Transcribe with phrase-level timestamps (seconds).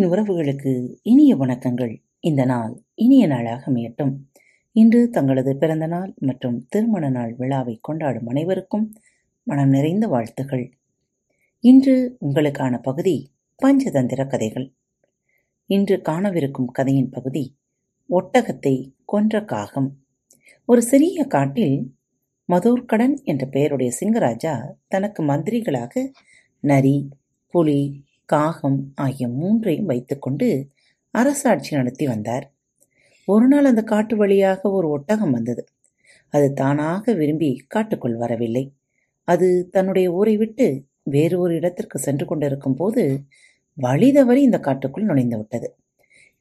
[0.00, 2.02] அன்பின் உறவுகளுக்கு இனிய வணக்கங்கள்.
[2.20, 4.12] இந்த நாள் இனிய நாளாக அமையட்டும்.
[4.72, 8.94] இன்று தங்களது பிறந்த நாள் மற்றும் திருமண நாள் விழாவை கொண்டாடும் அனைவருக்கும்
[9.42, 10.72] மனம் நிறைந்த வாழ்த்துகள்
[11.60, 13.32] இன்று உங்களுக்கான பகுதி
[13.62, 14.72] பஞ்சதந்திர கதைகள்.
[15.66, 17.56] இன்று காணவிருக்கும் கதையின் பகுதி
[18.10, 19.96] ஒட்டகத்தை கொன்ற காகம்.
[20.64, 21.94] ஒரு சிறிய காட்டில்
[22.52, 26.10] மதூர்கடன் என்ற பெயருடைய சிங்கராஜா தனக்கு மந்திரிகளாக
[26.60, 27.08] நரி
[27.46, 30.48] புலி காகம் ஆகிய மூன்றையும் வைத்துக்கொண்டு
[31.14, 32.46] அரசாட்சி நடத்தி வந்தார்.
[33.28, 35.62] ஒரு நாள் அந்த காட்டு வழியாக ஒரு ஒட்டகம் வந்தது.
[36.34, 38.64] அது தானாக விரும்பி காட்டுக்குள் வரவில்லை.
[39.28, 40.66] அது தன்னுடைய ஊரை விட்டு
[41.06, 43.02] வேறு ஒரு இடத்திற்கு சென்று கொண்டிருக்கும் போது
[43.78, 45.68] வழி தவறி இந்த காட்டுக்குள் நுழைந்து விட்டது.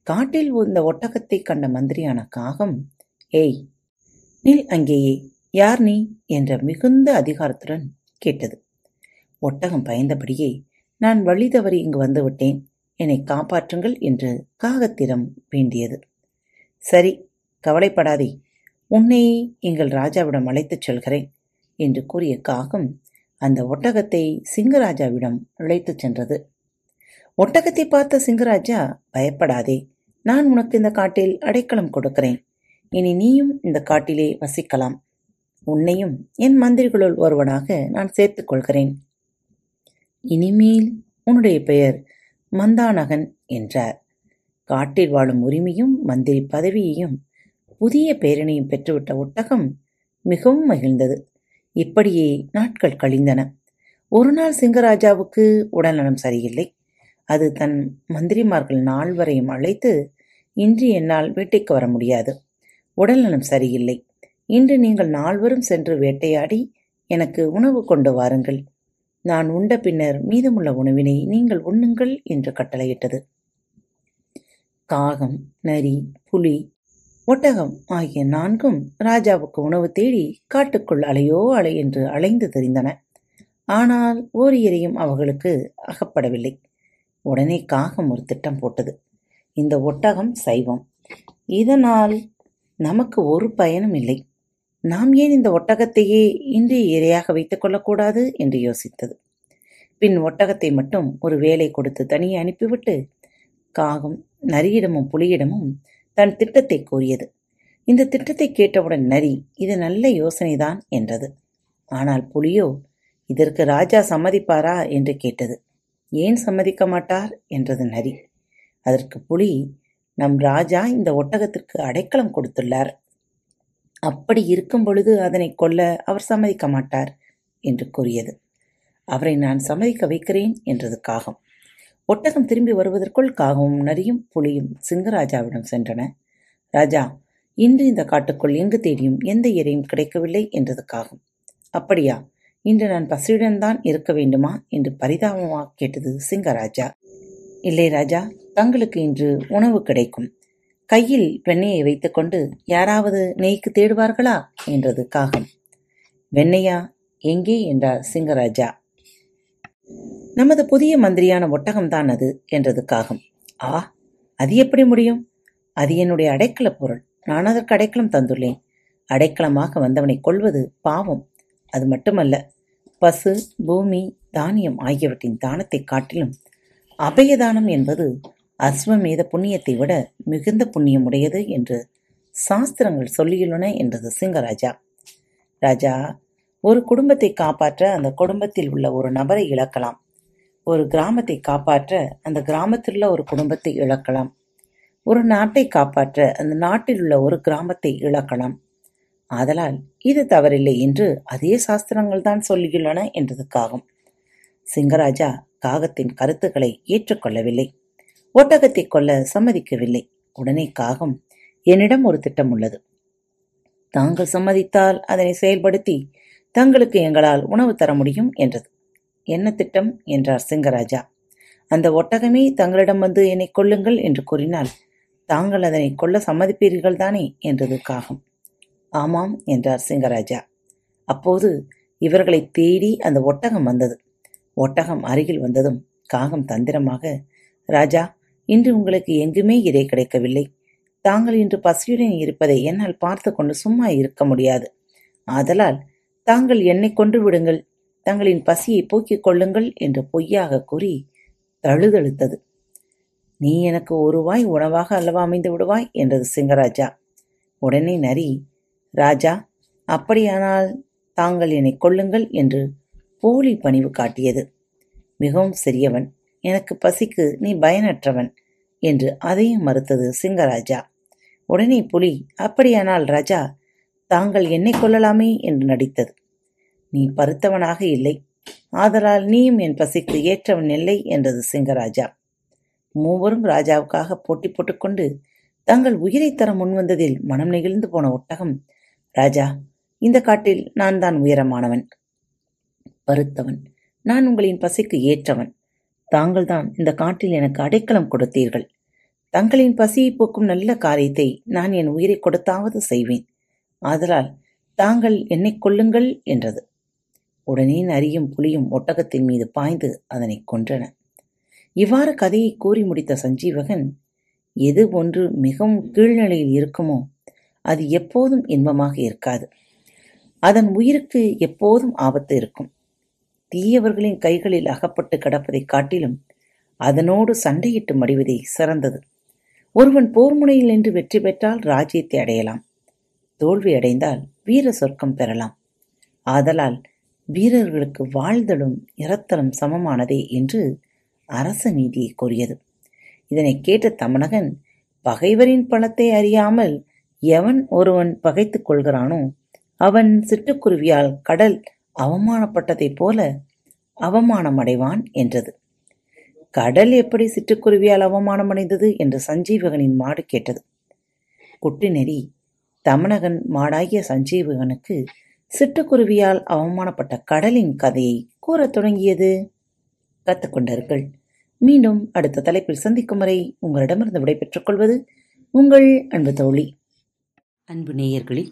[0.07, 2.75] காட்டில் இந்த ஒட்டகத்தை கண்ட மந்திரியான காகம்
[3.33, 3.59] ஏய்
[4.45, 5.15] நில் அங்கேயே
[5.53, 5.95] யார் நீ?
[6.27, 7.85] என்ற மிகுந்த அதிகாரத்துடன்
[8.21, 8.55] கேட்டது.
[9.41, 10.51] ஒட்டகம் பயந்தபடியே
[10.99, 12.61] நான் வழி தவறி இங்கு வந்துவிட்டேன்.
[12.95, 15.99] என்னை காப்பாற்றுங்கள் என்று காகத்திடம் வேண்டியது.
[16.77, 18.39] சரி கவலைப்படாதே.
[18.87, 21.33] உன்னை எங்கள் ராஜாவிடம் அழைத்துச் செல்கிறேன்
[21.75, 23.01] என்று கூறிய காகம்
[23.37, 26.49] அந்த ஒட்டகத்தை சிங்கராஜாவிடம் அழைத்துச் சென்றது.
[27.37, 29.89] ஒட்டகத்தை பார்த்த சிங்கராஜா பயப்படாதே.
[30.21, 32.45] நான் உனக்கு இந்த காட்டில் அடைக்கலம் கொடுக்கிறேன்.
[32.89, 34.95] இனி நீயும் இந்த காட்டிலே வசிக்கலாம்.
[35.63, 38.99] உன்னையும் என் மந்திரிகளுள் ஒருவனாக நான் சேர்த்துக் கொள்கிறேன்.
[40.23, 40.87] இனிமேல்
[41.23, 42.03] உன்னுடைய பெயர்
[42.51, 44.05] மந்தானகன் என்றார்.
[44.63, 47.15] காட்டில் வாழும் உரிமையும் மந்திரி பதவியையும்
[47.77, 49.79] புதிய பேரணியும் பெற்றுவிட்ட ஒட்டகம்
[50.21, 51.15] மிகவும் மகிழ்ந்தது.
[51.71, 53.55] இப்படியே நாட்கள் கழிந்தன.
[54.07, 56.75] ஒரு நாள் சிங்கராஜாவுக்கு உடல்நலம் சரியில்லை.
[57.25, 60.13] அது தன் மந்திரிமார்கள் நால்வரையும் அழைத்து
[60.53, 62.41] இன்று என்னால் வேட்டைக்கு வர முடியாது.
[62.93, 64.05] உடல்நலம் சரியில்லை.
[64.45, 66.73] இன்று நீங்கள் நால்வரும் சென்று வேட்டையாடி
[67.07, 68.59] எனக்கு உணவு கொண்டு வாருங்கள்.
[69.21, 73.19] நான் உண்ட பின்னர் மீதமுள்ள உணவினை நீங்கள் உண்ணுங்கள் என்று கட்டளையிட்டது.
[74.85, 76.73] காகம் நரி புலி
[77.25, 82.87] ஒட்டகம் ஆகிய நான்கும் ராஜாவுக்கு உணவு தேடி காட்டுக்குள் அலையோ அலை என்று அலைந்து தெரிந்தன.
[83.63, 86.53] ஆனால் ஓரியரையும் அவர்களுக்கு அகப்படவில்லை.
[87.21, 89.01] உடனே காகம் ஒரு திட்டம் போட்டது.
[89.53, 90.81] இந்த ஒட்டகம் சைவம்.
[91.45, 92.15] இதனால்
[92.75, 94.28] நமக்கு ஒரு பயனும் இல்லை.
[94.83, 98.21] நாம் ஏன் இந்த ஒட்டகத்தையே இன்றைய இரையாக வைத்துக் கொள்ளக்கூடாது?
[98.37, 99.13] என்று யோசித்தது.
[100.01, 102.93] பின் ஒட்டகத்தை மட்டும் ஒரு வேலை கொடுத்து தனியே அனுப்பிவிட்டு
[103.75, 104.17] காகம்
[104.47, 105.67] நரியிடமும் புலியிடமும்
[106.13, 107.25] தன் திட்டத்தை கூறியது.
[107.87, 111.27] இந்த திட்டத்தை கேட்டவுடன் நரி இது நல்ல யோசனைதான் என்றது.
[111.91, 112.67] ஆனால் புலியோ
[113.29, 114.77] இதற்கு ராஜா சம்மதிப்பாரா?
[114.89, 115.55] என்று கேட்டது.
[116.11, 117.31] ஏன் சம்மதிக்க மாட்டார்?
[117.47, 118.13] என்றது நரி.
[118.85, 119.51] அதற்கு புலி
[120.17, 122.91] நம் ராஜா இந்த ஒட்டகத்திற்கு அடைக்கலம் கொடுத்துள்ளார்.
[123.99, 127.17] அப்படி இருக்கும் பொழுது அதனை கொல்ல அவர் சம்மதிக்க மாட்டார்
[127.61, 128.39] என்று கூறியது.
[129.05, 131.39] அவரை நான் சம்மதிக்க வைக்கிறேன் என்றது காகம்
[132.05, 136.07] ஒட்டகம் திரும்பி வருவதற்குள் காகமும் நரியும் புலியும் சிங்கராஜாவிடம் சென்றன.
[136.69, 137.21] ராஜா
[137.55, 141.21] இன்று இந்த காட்டுக்குள் எங்கு தேடியும் எந்த இரையும் கிடைக்கவில்லை என்றது காகம்
[141.69, 142.29] அப்படியா?
[142.61, 144.63] இன்று நான் பசியுடன் இருக்க வேண்டுமா?
[144.67, 146.89] என்று பரிதாபமாக கேட்டது சிங்கராஜா.
[147.61, 150.33] இல்லை ராஜா தங்களுக்கு இன்று உணவு கிடைக்கும்.
[150.89, 154.45] கையில் வெண்ணெயை வைத்துக்கொண்டு யாராவது நெய்க்கு தேடுவார்களா?
[154.65, 155.45] என்றது காகம்.
[156.35, 156.77] வெண்ணையா?
[157.19, 157.61] எங்கே?
[157.65, 158.71] என்றார் சிங்கராஜா.
[160.33, 163.19] நமது புதிய மந்திரியான ஒட்டகம்தான் அது என்றது காகம்.
[163.63, 163.95] ஆ
[164.35, 165.31] அது எப்படி முடியும்?
[165.73, 167.03] அது என்னுடைய அடைக்கல பொருள்.
[167.23, 168.61] நான் அதற்கு அடைக்கலம் தந்துள்ளேன்.
[169.13, 171.29] அடைக்கலமாக வந்தவனை கொள்வது பாவம்.
[171.69, 172.51] அது மட்டுமல்ல
[172.99, 176.33] பசு பூமி தானியம் ஆகியவற்றின் தானத்தை காட்டிலும்
[176.99, 178.21] அபயதானம் என்பது
[178.59, 179.93] அஸ்வமேத புண்ணியத்தை விட
[180.25, 181.77] மிகுந்த புண்ணியம் உடையது என்று
[182.35, 184.71] சாஸ்திரங்கள் சொல்லியுள்ளன என்றது சிங்கராஜா.
[185.61, 185.93] ராஜா
[186.63, 189.97] ஒரு குடும்பத்தை காப்பாற்ற அந்த குடும்பத்தில் உள்ள ஒரு நபரை இழக்கலாம்.
[190.63, 194.29] ஒரு கிராமத்தை காப்பாற்ற அந்த கிராமத்தில் உள்ள ஒரு குடும்பத்தை இழக்கலாம்.
[195.05, 198.55] ஒரு நாட்டை காப்பாற்ற அந்த நாட்டில் உள்ள ஒரு கிராமத்தை இழக்கலாம்.
[199.31, 203.85] ஆதலால் இது தவறில்லை என்று அதே சாஸ்திரங்கள் தான் சொல்லியுள்ளன என்றது காகம்
[204.67, 207.67] சிங்கராஜா காகத்தின் கருத்துக்களை ஏற்றுக்கொள்ளவில்லை.
[208.35, 210.09] ஒட்டகத்தை கொல்ல சம்மதிக்கவில்லை.
[210.33, 211.23] உடனே காகம்
[211.63, 212.83] என்னிடம் ஒரு திட்டம் உள்ளது.
[213.89, 216.09] தாங்கள் சம்மதித்தால் அதனை செயல்படுத்தி
[216.51, 218.69] தங்களுக்கு எங்களால் உணவு தர முடியும் என்றது.
[219.23, 220.01] என்ன திட்டம்?
[220.05, 221.01] என்றார் சிங்கராஜா.
[221.67, 224.67] அந்த ஒட்டகமே தங்களிடம் வந்து என்னை கொல்லுங்கள் என்று கூறினால்
[225.25, 228.23] தாங்கள் அதனை கொல்ல சம்மதிப்பீர்கள் தானே என்றது காகம்.
[228.89, 230.39] ஆமாம் என்றார் சிங்கராஜா.
[231.05, 231.67] அப்போது
[231.97, 233.99] இவர்களை தேடி அந்த ஒட்டகம் வந்தது.
[234.53, 237.21] ஒட்டகம் அருகில் வந்ததும் காகம் தந்திரமாக
[237.65, 238.17] ராஜா
[238.53, 240.45] இன்று உங்களுக்கு எங்குமே இதை கிடைக்கவில்லை.
[241.05, 244.67] தாங்கள் இன்று பசியுடன் இருப்பதை என்னால் பார்த்து கொண்டு சும்மா இருக்க முடியாது.
[245.27, 245.77] ஆதலால்
[246.27, 247.59] தாங்கள் என்னை கொன்று விடுங்கள்
[248.05, 250.93] தங்களின் பசியை போக்கிக் கொள்ளுங்கள் என்று பொய்யாக கூறி
[251.63, 252.37] தழுதழுத்தது.
[253.37, 255.87] நீ எனக்கு ஒருவாய் உணவாக அல்லவா அமைந்து விடுவாய்?
[255.91, 256.87] என்றது சிங்கராஜா.
[257.61, 258.29] உடனே நரி
[258.93, 259.33] ராஜா
[259.87, 260.69] அப்படியானால்
[261.17, 262.61] தாங்கள் என்னை கொள்ளுங்கள் என்று
[263.21, 264.43] போலி பணிவு காட்டியது.
[265.17, 266.07] மிகவும் சிறியவன்.
[266.39, 268.33] எனக்கு பசிக்கு நீ பயனற்றவன்
[268.79, 270.81] என்று அதையும் மறுத்தது சிங்கராஜா.
[271.45, 273.57] உடனே புலி அப்படியானால் ராஜா
[274.07, 275.37] தாங்கள் என்னை கொல்லலாமே?
[275.37, 276.13] என்று நடித்தது.
[276.89, 278.25] நீ பருத்தவனாக இல்லை.
[278.69, 282.05] ஆதலால் நீயும் என் பசிக்கு ஏற்றவன் இல்லை என்றது சிங்கராஜா.
[282.91, 285.19] மூவரும் ராஜாவுக்காக போட்டி போட்டுக்கொண்டு
[285.63, 288.65] தங்கள் உயிரை தர முன்வந்ததில் மனம் நெகிழ்ந்து போன ஒட்டகம்
[289.11, 289.57] ராஜா
[289.97, 291.85] இந்த காட்டில் நான் தான் உயரமானவன்.
[293.07, 293.59] பருத்தவன்.
[294.01, 295.51] நான் உங்களின் பசிக்கு ஏற்றவன்.
[296.09, 298.65] தாங்கள்தான் இந்த காட்டில் எனக்கு அடைக்கலம் கொடுத்தீர்கள்.
[299.33, 303.25] தங்களின் பசியை போக்கும் நல்ல காரியத்தை நான் என் உயிரை கொடுத்தாவது செய்வேன்.
[303.81, 304.29] ஆதலால்
[304.79, 306.61] தாங்கள் என்னை கொள்ளுங்கள் என்றது.
[307.47, 310.83] உடனே நரியும் புலியும் ஒட்டகத்தின் மீது பாய்ந்து அதனை கொன்றன.
[311.75, 313.85] இவ்வாறு கதையை கூறி முடித்த சஞ்சீவகன்
[314.55, 316.97] எது ஒன்று மிகவும் கீழ்நிலையில் இருக்குமோ
[317.65, 319.45] அது எப்போதும் இன்பமாக இருக்காது.
[320.43, 322.69] அதன் உயிருக்கு எப்போதும் ஆபத்து இருக்கும்.
[323.55, 326.17] தீயவர்களின் கைகளில் அகப்பட்டு கிடப்பதைக் காட்டிலும்
[326.79, 328.99] அதனோடு சண்டையிட்டு மடிவதே சிறந்தது.
[329.71, 332.65] ஒருவன் போர் முனையில் நின்று வெற்றி பெற்றால் ராஜ்யத்தை அடையலாம்.
[333.41, 335.55] தோல்வி அடைந்தால் வீர சொர்க்கம் பெறலாம்.
[336.27, 336.81] ஆதலால்
[337.25, 340.61] வீரர்களுக்கு வாழ்தலும் இறத்தலும் சமமானதே என்று
[341.25, 342.55] அரச நீதியை கூறியது.
[343.27, 344.49] இதனை கேட்ட தமனகன்
[345.05, 346.85] பகைவரின் பணத்தை அறியாமல்
[347.23, 349.19] எவன் ஒருவன் பகைத்துக் கொள்கிறானோ
[349.81, 351.63] அவன் சிட்டுக்குருவியால் கடல்
[351.99, 353.39] அவமானப்பட்டதைப் போல
[353.93, 355.59] அவமானம் அடைவான் என்றது.
[356.51, 360.63] கடல் எப்படி சிட்டுக்குருவியால் அவமானம் அடைந்தது என்று சஞ்சீவகனின் மாடு கேட்டது.
[361.59, 362.31] குட்டி நெறி
[362.89, 365.05] தமனகன் மாடாகிய சஞ்சீவகனுக்கு
[365.59, 369.51] சிட்டுக்குருவியால் அவமானப்பட்ட கடலின் கதையை கூறத் தொடங்கியது.
[370.25, 371.11] கத்துக்கொண்டார்கள்
[371.57, 375.07] மீண்டும் அடுத்த தலைப்பில் சந்திக்கும் வரை உங்களிடமிருந்து விடைபெற்றுக் கொள்வது
[375.51, 376.77] உங்கள் அன்பு தோழி.
[377.65, 378.51] அன்பு நேயர்களில்